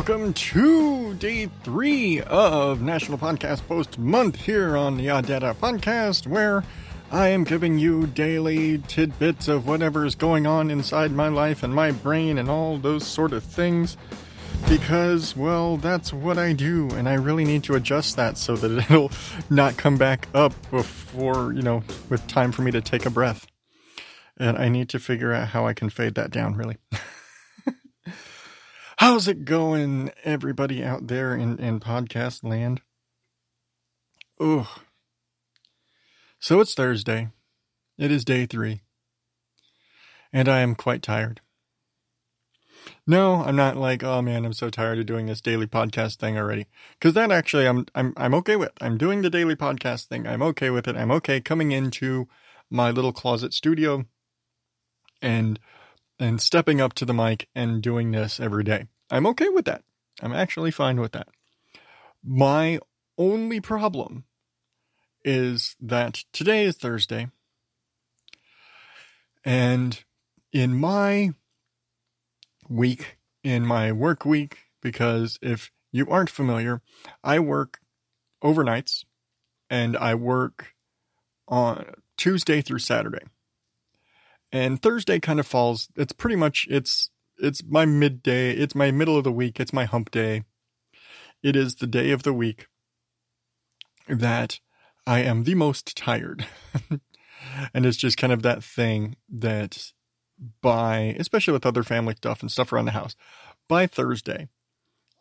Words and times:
welcome 0.00 0.32
to 0.32 1.12
day 1.16 1.44
three 1.62 2.22
of 2.22 2.80
National 2.80 3.18
Podcast 3.18 3.60
Post 3.68 3.98
Month 3.98 4.36
here 4.36 4.74
on 4.74 4.96
the 4.96 5.10
Odd 5.10 5.26
Data 5.26 5.54
Podcast, 5.60 6.26
where 6.26 6.64
I 7.12 7.28
am 7.28 7.44
giving 7.44 7.78
you 7.78 8.06
daily 8.06 8.78
tidbits 8.78 9.46
of 9.46 9.66
whatever 9.66 10.06
is 10.06 10.14
going 10.14 10.46
on 10.46 10.70
inside 10.70 11.12
my 11.12 11.28
life 11.28 11.62
and 11.62 11.74
my 11.74 11.90
brain 11.90 12.38
and 12.38 12.48
all 12.48 12.78
those 12.78 13.06
sort 13.06 13.34
of 13.34 13.44
things. 13.44 13.98
Because, 14.70 15.36
well, 15.36 15.76
that's 15.76 16.14
what 16.14 16.38
I 16.38 16.54
do, 16.54 16.88
and 16.92 17.06
I 17.06 17.14
really 17.14 17.44
need 17.44 17.62
to 17.64 17.74
adjust 17.74 18.16
that 18.16 18.38
so 18.38 18.56
that 18.56 18.70
it'll 18.90 19.12
not 19.50 19.76
come 19.76 19.98
back 19.98 20.28
up 20.32 20.54
before, 20.70 21.52
you 21.52 21.60
know, 21.60 21.82
with 22.08 22.26
time 22.26 22.52
for 22.52 22.62
me 22.62 22.70
to 22.70 22.80
take 22.80 23.04
a 23.04 23.10
breath. 23.10 23.46
And 24.38 24.56
I 24.56 24.70
need 24.70 24.88
to 24.88 24.98
figure 24.98 25.34
out 25.34 25.48
how 25.48 25.66
I 25.66 25.74
can 25.74 25.90
fade 25.90 26.14
that 26.14 26.30
down, 26.30 26.54
really. 26.54 26.78
How's 29.00 29.28
it 29.28 29.46
going, 29.46 30.10
everybody 30.24 30.84
out 30.84 31.06
there 31.06 31.34
in, 31.34 31.58
in 31.58 31.80
podcast 31.80 32.44
land? 32.44 32.82
Ugh. 34.38 34.66
So 36.38 36.60
it's 36.60 36.74
Thursday. 36.74 37.30
It 37.96 38.12
is 38.12 38.26
day 38.26 38.44
three. 38.44 38.82
And 40.34 40.50
I 40.50 40.60
am 40.60 40.74
quite 40.74 41.00
tired. 41.00 41.40
No, 43.06 43.36
I'm 43.36 43.56
not 43.56 43.78
like, 43.78 44.04
oh 44.04 44.20
man, 44.20 44.44
I'm 44.44 44.52
so 44.52 44.68
tired 44.68 44.98
of 44.98 45.06
doing 45.06 45.24
this 45.24 45.40
daily 45.40 45.66
podcast 45.66 46.18
thing 46.18 46.36
already. 46.36 46.66
Cause 47.00 47.14
that 47.14 47.32
actually 47.32 47.66
I'm 47.66 47.86
I'm 47.94 48.12
I'm 48.18 48.34
okay 48.34 48.56
with. 48.56 48.72
I'm 48.82 48.98
doing 48.98 49.22
the 49.22 49.30
daily 49.30 49.56
podcast 49.56 50.08
thing. 50.08 50.26
I'm 50.26 50.42
okay 50.42 50.68
with 50.68 50.86
it. 50.86 50.96
I'm 50.96 51.10
okay 51.12 51.40
coming 51.40 51.72
into 51.72 52.28
my 52.68 52.90
little 52.90 53.14
closet 53.14 53.54
studio 53.54 54.04
and 55.22 55.58
and 56.20 56.40
stepping 56.40 56.80
up 56.80 56.92
to 56.92 57.06
the 57.06 57.14
mic 57.14 57.48
and 57.54 57.82
doing 57.82 58.12
this 58.12 58.38
every 58.38 58.62
day. 58.62 58.86
I'm 59.10 59.26
okay 59.26 59.48
with 59.48 59.64
that. 59.64 59.82
I'm 60.22 60.32
actually 60.32 60.70
fine 60.70 61.00
with 61.00 61.12
that. 61.12 61.28
My 62.22 62.80
only 63.18 63.60
problem 63.60 64.24
is 65.24 65.76
that 65.80 66.24
today 66.32 66.64
is 66.64 66.76
Thursday. 66.76 67.28
And 69.44 70.02
in 70.52 70.78
my 70.78 71.30
week, 72.68 73.18
in 73.42 73.66
my 73.66 73.92
work 73.92 74.24
week, 74.24 74.58
because 74.82 75.38
if 75.42 75.70
you 75.92 76.06
aren't 76.08 76.30
familiar, 76.30 76.82
I 77.24 77.38
work 77.38 77.80
overnights 78.42 79.04
and 79.68 79.96
I 79.96 80.14
work 80.14 80.74
on 81.48 81.94
Tuesday 82.16 82.60
through 82.60 82.78
Saturday 82.78 83.24
and 84.52 84.80
Thursday 84.80 85.20
kind 85.20 85.40
of 85.40 85.46
falls. 85.46 85.88
It's 85.96 86.12
pretty 86.12 86.36
much 86.36 86.66
it's 86.70 87.10
it's 87.40 87.62
my 87.64 87.84
midday. 87.84 88.52
It's 88.52 88.74
my 88.74 88.90
middle 88.90 89.16
of 89.16 89.24
the 89.24 89.32
week. 89.32 89.58
It's 89.60 89.72
my 89.72 89.84
hump 89.84 90.10
day. 90.10 90.44
It 91.42 91.56
is 91.56 91.76
the 91.76 91.86
day 91.86 92.10
of 92.10 92.22
the 92.22 92.32
week 92.32 92.66
that 94.08 94.60
I 95.06 95.20
am 95.20 95.44
the 95.44 95.54
most 95.54 95.96
tired, 95.96 96.46
and 97.74 97.86
it's 97.86 97.96
just 97.96 98.18
kind 98.18 98.32
of 98.32 98.42
that 98.42 98.62
thing 98.62 99.16
that 99.28 99.92
by 100.62 101.16
especially 101.18 101.52
with 101.52 101.66
other 101.66 101.82
family 101.82 102.14
stuff 102.14 102.40
and 102.40 102.50
stuff 102.50 102.72
around 102.72 102.86
the 102.86 102.92
house 102.92 103.16
by 103.68 103.86
Thursday. 103.86 104.48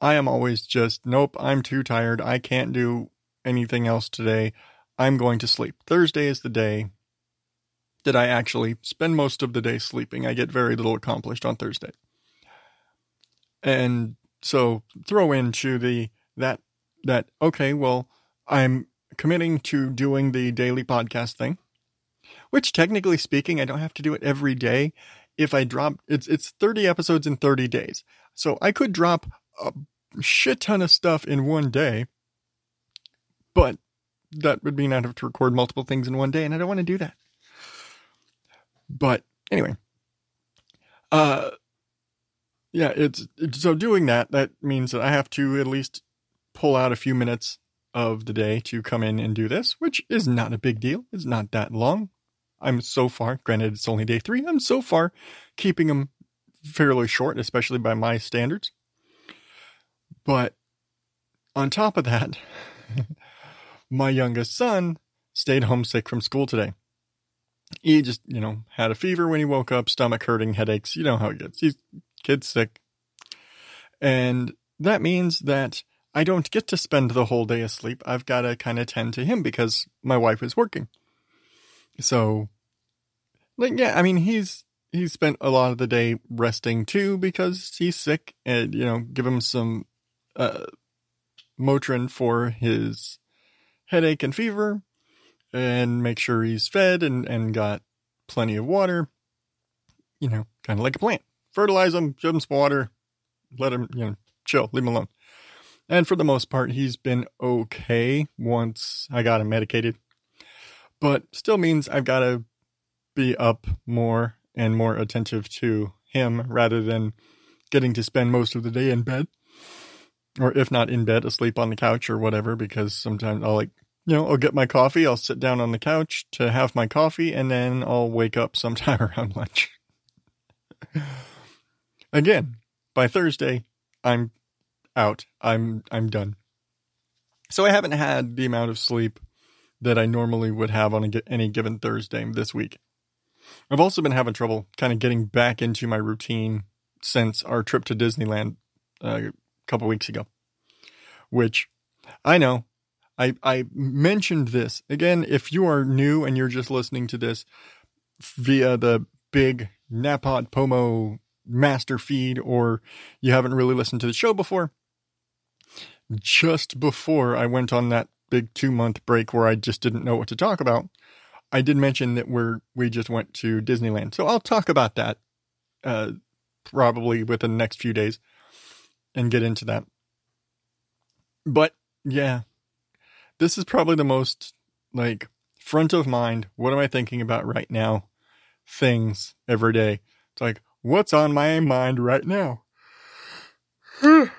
I 0.02 0.14
am 0.14 0.28
always 0.28 0.62
just, 0.62 1.06
nope, 1.06 1.36
I'm 1.40 1.62
too 1.62 1.84
tired. 1.84 2.22
I 2.22 2.40
can't 2.40 2.72
do 2.72 3.10
anything 3.44 3.86
else 3.86 4.08
today. 4.08 4.54
I'm 4.98 5.18
going 5.18 5.40
to 5.40 5.48
sleep. 5.48 5.76
Thursday 5.86 6.28
is 6.28 6.40
the 6.40 6.50
day 6.50 6.88
that 8.06 8.16
I 8.16 8.28
actually 8.28 8.78
spend 8.82 9.18
most 9.18 9.44
of 9.44 9.52
the 9.52 9.62
day 9.62 9.78
sleeping. 9.78 10.26
I 10.26 10.34
get 10.34 10.52
very 10.52 10.76
little 10.76 10.96
accomplished 10.96 11.46
on 11.46 11.58
Thursday. 11.58 11.92
And 13.64 14.16
so 14.42 14.84
throw 15.06 15.32
into 15.32 15.78
the 15.78 16.10
that 16.38 16.62
that 17.04 17.30
okay, 17.42 17.74
well, 17.74 18.08
I'm 18.48 18.88
committing 19.18 19.60
to 19.60 19.90
doing 19.90 20.32
the 20.32 20.52
daily 20.52 20.84
podcast 20.84 21.36
thing, 21.36 21.58
which 22.50 22.72
technically 22.72 23.18
speaking, 23.18 23.60
I 23.60 23.66
don't 23.66 23.80
have 23.80 23.94
to 23.96 24.02
do 24.02 24.14
it 24.14 24.24
every 24.24 24.56
day. 24.56 24.94
If 25.38 25.54
I 25.54 25.64
drop 25.64 26.00
it's 26.08 26.28
it's 26.28 26.52
30 26.60 26.88
episodes 26.88 27.28
in 27.28 27.38
30 27.38 27.68
days. 27.68 28.04
So 28.34 28.58
I 28.62 28.72
could 28.72 28.94
drop 28.94 29.26
a 29.62 29.74
shit 30.22 30.62
ton 30.62 30.82
of 30.82 30.92
stuff 30.92 31.26
in 31.26 31.46
one 31.46 31.70
day, 31.72 32.06
but 33.54 33.78
that 34.32 34.64
would 34.64 34.78
mean 34.78 34.94
I'd 34.94 35.06
have 35.06 35.16
to 35.16 35.26
record 35.26 35.54
multiple 35.54 35.84
things 35.84 36.08
in 36.08 36.18
one 36.18 36.32
day, 36.32 36.46
and 36.46 36.54
I 36.54 36.58
don't 36.58 36.68
want 36.68 36.80
to 36.80 36.84
do 36.84 36.98
that. 36.98 37.16
But 38.90 39.24
anyway, 39.52 39.76
uh, 41.12 41.52
yeah, 42.72 42.94
it's, 42.96 43.28
it's 43.38 43.62
so 43.62 43.74
doing 43.74 44.06
that. 44.06 44.32
That 44.32 44.52
means 44.62 44.92
that 44.92 45.02
I 45.02 45.12
have 45.12 45.30
to 45.32 45.60
at 45.60 45.68
least 45.68 46.04
pull 46.54 46.76
out 46.76 46.92
a 46.92 46.98
few 46.98 47.16
minutes 47.16 47.60
of 47.94 48.26
the 48.26 48.34
day 48.34 48.60
to 48.60 48.82
come 48.82 49.04
in 49.04 49.20
and 49.20 49.36
do 49.36 49.48
this, 49.48 49.76
which 49.80 50.02
is 50.10 50.28
not 50.28 50.54
a 50.54 50.58
big 50.60 50.80
deal. 50.80 51.06
It's 51.12 51.26
not 51.26 51.52
that 51.52 51.74
long. 51.74 52.10
I'm 52.62 52.82
so 52.82 53.10
far, 53.10 53.40
granted, 53.44 53.74
it's 53.74 53.88
only 53.88 54.06
day 54.06 54.20
three. 54.20 54.46
I'm 54.46 54.60
so 54.60 54.82
far 54.82 55.14
keeping 55.56 55.88
them 55.88 56.10
fairly 56.64 57.08
short, 57.08 57.40
especially 57.40 57.80
by 57.80 57.94
my 57.94 58.18
standards. 58.18 58.72
But 60.26 60.56
on 61.56 61.70
top 61.70 61.98
of 61.98 62.04
that, 62.04 62.38
my 63.90 64.10
youngest 64.10 64.56
son 64.56 64.98
stayed 65.34 65.64
homesick 65.64 66.10
from 66.10 66.22
school 66.22 66.46
today 66.46 66.74
he 67.82 68.02
just, 68.02 68.22
you 68.26 68.40
know, 68.40 68.64
had 68.76 68.92
a 68.92 68.96
fever 68.96 69.28
when 69.28 69.40
he 69.40 69.46
woke 69.46 69.72
up, 69.72 69.90
stomach 69.90 70.24
hurting, 70.24 70.56
headaches. 70.56 70.96
You 70.96 71.04
know 71.04 71.18
how 71.18 71.30
it 71.30 71.38
gets. 71.38 71.60
He's 71.60 71.78
kid's 72.24 72.48
sick. 72.48 72.80
And 74.02 74.54
that 74.80 75.02
means 75.02 75.40
that 75.40 75.84
I 76.14 76.24
don't 76.24 76.50
get 76.50 76.68
to 76.68 76.78
spend 76.78 77.12
the 77.12 77.26
whole 77.26 77.46
day 77.46 77.62
asleep. 77.62 78.02
I've 78.06 78.26
got 78.26 78.42
to 78.42 78.56
kind 78.56 78.80
of 78.80 78.88
tend 78.88 79.14
to 79.16 79.26
him 79.26 79.44
because 79.44 79.88
my 80.04 80.18
wife 80.18 80.42
is 80.42 80.58
working. 80.58 80.88
So, 82.00 82.50
like, 83.58 83.78
yeah, 83.78 83.98
I 83.98 84.02
mean, 84.02 84.18
he's 84.18 84.64
he's 84.92 85.14
spent 85.14 85.38
a 85.42 85.50
lot 85.50 85.72
of 85.72 85.78
the 85.78 85.88
day 85.88 86.20
resting 86.30 86.86
too 86.86 87.18
because 87.18 87.76
he's 87.78 87.96
sick, 87.96 88.34
and 88.46 88.74
you 88.74 88.86
know, 88.86 89.00
give 89.00 89.28
him 89.28 89.42
some 89.42 89.86
uh, 90.36 90.66
Motrin 91.60 92.10
for 92.10 92.50
his 92.50 93.20
headache 93.88 94.24
and 94.24 94.34
fever, 94.34 94.82
and 95.54 96.02
make 96.02 96.20
sure 96.20 96.44
he's 96.44 96.68
fed 96.68 97.04
and, 97.04 97.28
and 97.28 97.54
got 97.54 97.82
plenty 98.28 98.56
of 98.56 98.66
water. 98.66 99.10
You 100.20 100.30
know, 100.30 100.48
kind 100.64 100.80
of 100.80 100.84
like 100.84 100.96
a 100.96 101.00
plant. 101.00 101.22
Fertilize 101.52 101.94
him, 101.94 102.16
give 102.20 102.34
him 102.34 102.40
some 102.40 102.58
water, 102.58 102.92
let 103.58 103.74
him, 103.74 103.88
you 103.94 104.06
know, 104.06 104.16
chill, 104.46 104.70
leave 104.72 104.84
him 104.84 104.90
alone. 104.90 105.08
And 105.88 106.08
for 106.08 106.16
the 106.16 106.24
most 106.24 106.50
part, 106.50 106.72
he's 106.72 106.96
been 106.96 107.26
okay 107.42 108.28
once 108.38 109.08
I 109.12 109.24
got 109.24 109.42
him 109.42 109.50
medicated. 109.50 109.96
But 111.02 111.24
still 111.32 111.58
means 111.58 111.90
I've 111.90 112.04
got 112.04 112.20
to 112.20 112.44
be 113.16 113.36
up 113.38 113.66
more 113.88 114.36
and 114.56 114.76
more 114.76 114.96
attentive 114.96 115.50
to 115.50 115.94
him 116.12 116.44
rather 116.48 116.82
than 116.82 117.14
getting 117.72 117.94
to 117.94 118.04
spend 118.04 118.32
most 118.32 118.56
of 118.56 118.64
the 118.64 118.72
day 118.72 118.92
in 118.92 119.02
bed. 119.02 119.28
Or 120.40 120.56
if 120.56 120.70
not 120.70 120.90
in 120.90 121.06
bed, 121.06 121.26
asleep 121.26 121.58
on 121.58 121.70
the 121.70 121.76
couch 121.76 122.10
or 122.10 122.18
whatever, 122.18 122.56
because 122.56 122.94
sometimes 122.94 123.44
I'll 123.44 123.56
like 123.56 123.72
you 124.06 124.16
know, 124.16 124.28
I'll 124.28 124.38
get 124.38 124.56
my 124.56 124.66
coffee, 124.66 125.06
I'll 125.06 125.18
sit 125.18 125.40
down 125.40 125.62
on 125.62 125.72
the 125.72 125.78
couch 125.78 126.26
to 126.32 126.52
have 126.52 126.74
my 126.74 126.88
coffee, 126.88 127.32
and 127.32 127.52
then 127.52 127.84
I'll 127.84 128.10
wake 128.10 128.38
up 128.38 128.56
sometime 128.56 129.00
around 129.18 129.36
lunch. 129.36 129.70
Again, 132.12 132.58
by 132.96 133.08
Thursday, 133.08 133.66
I'm 134.04 134.32
out. 134.96 135.26
I'm 135.42 135.84
I'm 135.92 136.10
done. 136.10 136.36
So 137.52 137.66
I 137.66 137.72
haven't 137.72 137.92
had 137.92 138.36
the 138.36 138.46
amount 138.46 138.72
of 138.72 138.80
sleep 138.80 139.20
that 139.82 139.98
I 139.98 140.06
normally 140.06 140.52
would 140.52 140.70
have 140.70 140.94
on 140.94 141.04
a, 141.04 141.22
any 141.32 141.48
given 141.48 141.80
Thursday 141.80 142.24
this 142.32 142.54
week. 142.54 142.78
I've 143.72 143.80
also 143.80 144.02
been 144.02 144.12
having 144.12 144.34
trouble 144.34 144.68
kind 144.78 144.92
of 144.92 145.00
getting 145.00 145.26
back 145.26 145.62
into 145.62 145.88
my 145.88 145.96
routine 145.96 146.64
since 147.02 147.44
our 147.44 147.64
trip 147.64 147.86
to 147.86 147.96
Disneyland 147.96 148.58
uh, 149.04 149.22
a 149.30 149.32
couple 149.68 149.88
weeks 149.88 150.10
ago, 150.10 150.28
which 151.30 151.70
I 152.26 152.38
know 152.38 152.66
I, 153.18 153.36
I 153.44 153.66
mentioned 153.74 154.50
this 154.50 154.84
again. 154.90 155.26
If 155.28 155.52
you 155.52 155.66
are 155.66 155.86
new 155.86 156.26
and 156.26 156.38
you're 156.38 156.48
just 156.48 156.72
listening 156.72 157.08
to 157.08 157.18
this 157.18 157.46
via 158.20 158.78
the 158.78 159.06
big 159.32 159.70
Napod 159.92 160.52
Pomo 160.52 161.20
master 161.50 161.98
feed, 161.98 162.40
or 162.40 162.82
you 163.22 163.32
haven't 163.32 163.54
really 163.54 163.76
listened 163.76 164.02
to 164.02 164.08
the 164.08 164.14
show 164.14 164.34
before, 164.34 164.72
just 166.20 166.80
before 166.80 167.36
I 167.36 167.46
went 167.46 167.74
on 167.74 167.90
that 167.90 168.08
big 168.30 168.54
two 168.54 168.72
month 168.72 169.06
break 169.06 169.34
where 169.34 169.48
I 169.48 169.56
just 169.56 169.82
didn't 169.82 170.06
know 170.06 170.16
what 170.16 170.28
to 170.30 170.36
talk 170.36 170.62
about, 170.62 170.88
I 171.52 171.62
did 171.62 171.78
mention 171.78 172.16
that 172.16 172.28
we're 172.28 172.62
we 172.76 172.90
just 172.90 173.10
went 173.10 173.34
to 173.36 173.62
Disneyland. 173.62 174.16
So 174.16 174.28
I'll 174.28 174.40
talk 174.40 174.70
about 174.70 174.96
that 174.96 175.18
uh, 175.84 176.12
probably 176.64 177.24
within 177.24 177.52
the 177.52 177.58
next 177.58 177.80
few 177.80 177.94
days 177.94 178.20
and 179.16 179.32
get 179.32 179.44
into 179.44 179.66
that. 179.66 179.86
But 181.46 181.76
yeah, 182.04 182.42
this 183.40 183.58
is 183.58 183.66
probably 183.66 183.96
the 183.96 184.04
most 184.04 184.54
like 184.94 185.28
front 185.60 185.94
of 185.94 186.08
mind. 186.08 186.48
What 186.56 186.74
am 186.74 186.80
I 186.80 186.88
thinking 186.88 187.22
about 187.22 187.46
right 187.46 187.70
now? 187.70 188.06
Things 188.68 189.36
every 189.48 189.74
day. 189.74 190.02
It's 190.34 190.42
like, 190.42 190.62
what's 190.82 191.14
on 191.14 191.34
my 191.34 191.60
mind 191.60 192.00
right 192.00 192.26
now? 192.26 192.64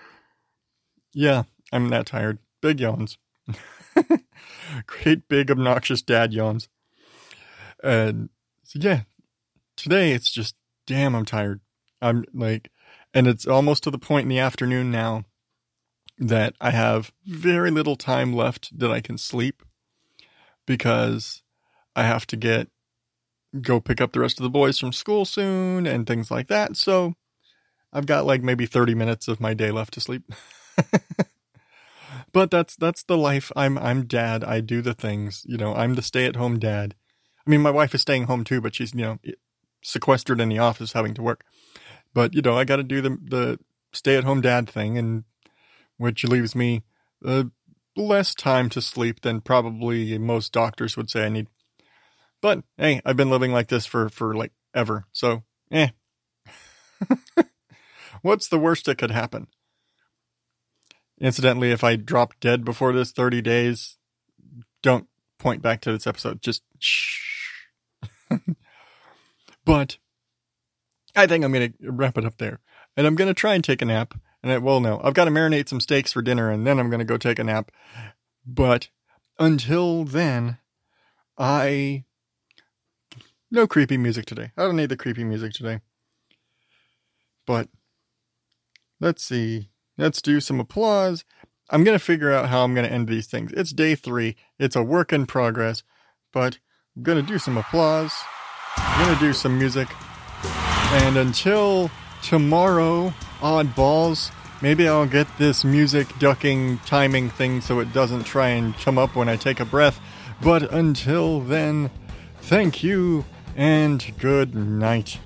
Yeah, 1.12 1.42
I'm 1.72 1.88
that 1.88 2.06
tired. 2.06 2.38
Big 2.62 2.78
yawns. 2.78 3.18
Great 4.86 5.28
big 5.28 5.50
obnoxious 5.50 6.02
dad 6.02 6.32
yawns. 6.32 6.68
And 7.82 8.28
so 8.62 8.78
yeah, 8.80 9.00
today 9.76 10.12
it's 10.12 10.30
just 10.30 10.54
damn 10.86 11.16
I'm 11.16 11.24
tired. 11.24 11.60
I'm 12.00 12.24
like 12.32 12.70
and 13.12 13.26
it's 13.26 13.46
almost 13.46 13.82
to 13.82 13.90
the 13.90 13.98
point 13.98 14.24
in 14.24 14.28
the 14.28 14.38
afternoon 14.38 14.90
now 14.90 15.24
that 16.18 16.54
I 16.60 16.70
have 16.70 17.12
very 17.26 17.70
little 17.70 17.96
time 17.96 18.32
left 18.32 18.78
that 18.78 18.90
I 18.90 19.00
can 19.00 19.18
sleep 19.18 19.62
because 20.66 21.42
I 21.96 22.04
have 22.04 22.26
to 22.28 22.36
get 22.36 22.68
go 23.60 23.80
pick 23.80 24.00
up 24.00 24.12
the 24.12 24.20
rest 24.20 24.38
of 24.38 24.44
the 24.44 24.50
boys 24.50 24.78
from 24.78 24.92
school 24.92 25.24
soon 25.24 25.86
and 25.86 26.06
things 26.06 26.30
like 26.30 26.48
that. 26.48 26.76
So 26.76 27.14
I've 27.92 28.06
got 28.06 28.26
like 28.26 28.42
maybe 28.42 28.66
30 28.66 28.94
minutes 28.94 29.28
of 29.28 29.40
my 29.40 29.54
day 29.54 29.70
left 29.70 29.94
to 29.94 30.00
sleep. 30.00 30.22
but 32.32 32.50
that's 32.50 32.76
that's 32.76 33.02
the 33.02 33.16
life. 33.16 33.50
I'm 33.56 33.78
I'm 33.78 34.06
dad. 34.06 34.44
I 34.44 34.60
do 34.60 34.82
the 34.82 34.94
things, 34.94 35.44
you 35.46 35.56
know, 35.56 35.74
I'm 35.74 35.94
the 35.94 36.02
stay-at-home 36.02 36.58
dad. 36.58 36.94
I 37.46 37.50
mean, 37.50 37.62
my 37.62 37.70
wife 37.70 37.94
is 37.94 38.02
staying 38.02 38.24
home 38.24 38.44
too, 38.44 38.60
but 38.60 38.74
she's, 38.74 38.94
you 38.94 39.02
know, 39.02 39.18
sequestered 39.82 40.40
in 40.40 40.48
the 40.48 40.58
office 40.58 40.92
having 40.92 41.14
to 41.14 41.22
work. 41.22 41.44
But, 42.12 42.34
you 42.34 42.42
know, 42.42 42.56
I 42.56 42.64
got 42.64 42.76
to 42.76 42.82
do 42.82 43.00
the 43.00 43.18
the 43.22 43.58
stay-at-home 43.92 44.40
dad 44.40 44.68
thing 44.68 44.96
and 44.96 45.24
which 45.96 46.24
leaves 46.24 46.54
me 46.54 46.82
uh, 47.24 47.44
less 47.96 48.34
time 48.34 48.68
to 48.70 48.80
sleep 48.80 49.20
than 49.20 49.40
probably 49.40 50.16
most 50.16 50.52
doctors 50.52 50.96
would 50.96 51.10
say 51.10 51.26
I 51.26 51.28
need. 51.28 51.48
But 52.40 52.64
hey, 52.78 53.00
I've 53.04 53.16
been 53.16 53.30
living 53.30 53.52
like 53.52 53.68
this 53.68 53.86
for 53.86 54.08
for 54.08 54.34
like 54.34 54.52
ever. 54.74 55.06
So, 55.12 55.44
eh. 55.70 55.88
What's 58.22 58.48
the 58.48 58.58
worst 58.58 58.86
that 58.86 58.98
could 58.98 59.10
happen? 59.10 59.46
Incidentally, 61.20 61.70
if 61.70 61.84
I 61.84 61.96
drop 61.96 62.34
dead 62.40 62.64
before 62.64 62.92
this 62.92 63.12
30 63.12 63.42
days, 63.42 63.98
don't 64.82 65.06
point 65.38 65.62
back 65.62 65.80
to 65.82 65.92
this 65.92 66.06
episode. 66.06 66.40
Just 66.42 66.62
shh. 66.78 67.66
but 69.64 69.98
I 71.14 71.26
think 71.26 71.44
I'm 71.44 71.52
going 71.52 71.72
to 71.72 71.90
wrap 71.90 72.16
it 72.16 72.24
up 72.24 72.38
there. 72.38 72.60
And 72.96 73.06
I'm 73.06 73.16
going 73.16 73.28
to 73.28 73.34
try 73.34 73.54
and 73.54 73.62
take 73.62 73.82
a 73.82 73.86
nap. 73.86 74.14
And 74.42 74.52
I, 74.52 74.58
well, 74.58 74.80
no, 74.80 75.00
I've 75.02 75.14
got 75.14 75.26
to 75.26 75.30
marinate 75.30 75.68
some 75.68 75.80
steaks 75.80 76.12
for 76.12 76.22
dinner 76.22 76.50
and 76.50 76.66
then 76.66 76.78
I'm 76.78 76.88
going 76.88 77.00
to 77.00 77.04
go 77.04 77.18
take 77.18 77.38
a 77.38 77.44
nap. 77.44 77.70
But 78.46 78.88
until 79.38 80.04
then, 80.04 80.58
I. 81.36 82.04
No 83.52 83.66
creepy 83.66 83.96
music 83.96 84.26
today. 84.26 84.52
I 84.56 84.62
don't 84.62 84.76
need 84.76 84.90
the 84.90 84.96
creepy 84.96 85.24
music 85.24 85.52
today. 85.52 85.80
But 87.46 87.68
let's 89.00 89.24
see. 89.24 89.70
Let's 89.98 90.22
do 90.22 90.40
some 90.40 90.60
applause. 90.60 91.24
I'm 91.68 91.82
going 91.82 91.98
to 91.98 92.04
figure 92.04 92.32
out 92.32 92.48
how 92.48 92.62
I'm 92.62 92.74
going 92.74 92.86
to 92.86 92.92
end 92.92 93.08
these 93.08 93.26
things. 93.26 93.52
It's 93.52 93.72
day 93.72 93.96
three. 93.96 94.36
It's 94.58 94.76
a 94.76 94.84
work 94.84 95.12
in 95.12 95.26
progress. 95.26 95.82
But 96.32 96.58
I'm 96.96 97.02
going 97.02 97.24
to 97.24 97.26
do 97.26 97.38
some 97.38 97.58
applause. 97.58 98.12
I'm 98.76 99.06
going 99.06 99.18
to 99.18 99.24
do 99.24 99.32
some 99.32 99.58
music. 99.58 99.88
And 100.92 101.16
until 101.16 101.90
tomorrow, 102.22 103.12
oddballs, 103.40 104.30
maybe 104.62 104.86
I'll 104.86 105.06
get 105.06 105.26
this 105.38 105.64
music 105.64 106.06
ducking 106.20 106.78
timing 106.86 107.30
thing 107.30 107.60
so 107.60 107.80
it 107.80 107.92
doesn't 107.92 108.24
try 108.24 108.50
and 108.50 108.76
come 108.76 108.96
up 108.96 109.16
when 109.16 109.28
I 109.28 109.34
take 109.34 109.58
a 109.58 109.64
breath. 109.64 110.00
But 110.40 110.72
until 110.72 111.40
then, 111.40 111.90
thank 112.42 112.84
you 112.84 113.24
and 113.56 114.12
good 114.18 114.54
night. 114.54 115.18